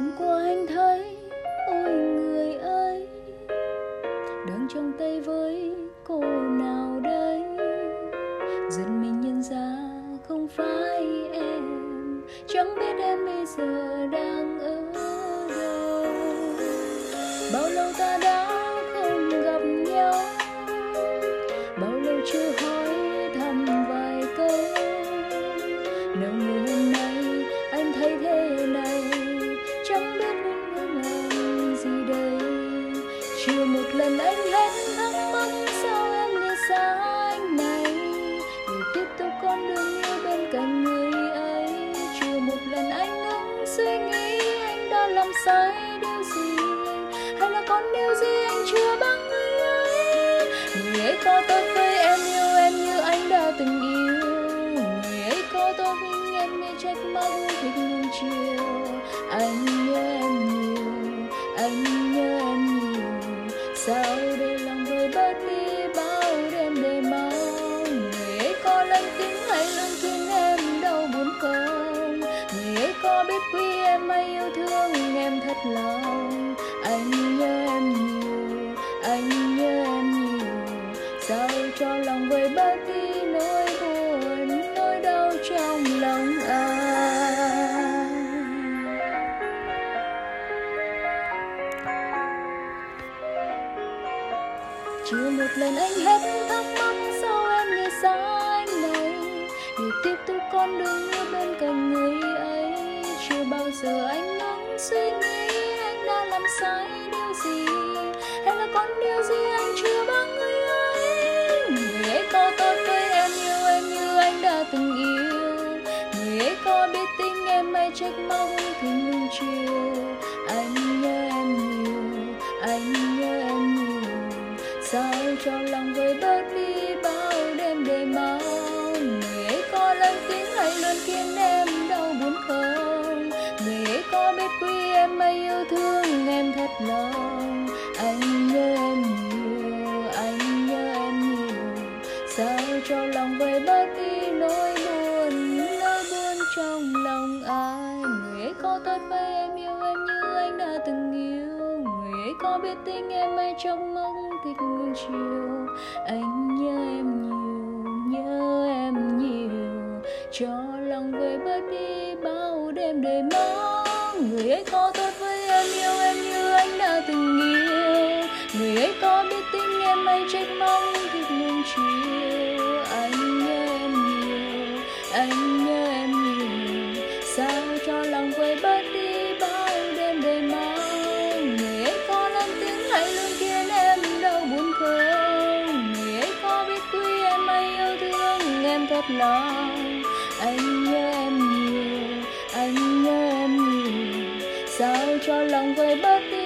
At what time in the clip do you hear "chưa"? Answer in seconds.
42.20-42.38, 48.72-48.96, 95.10-95.30, 103.28-103.44, 109.82-110.04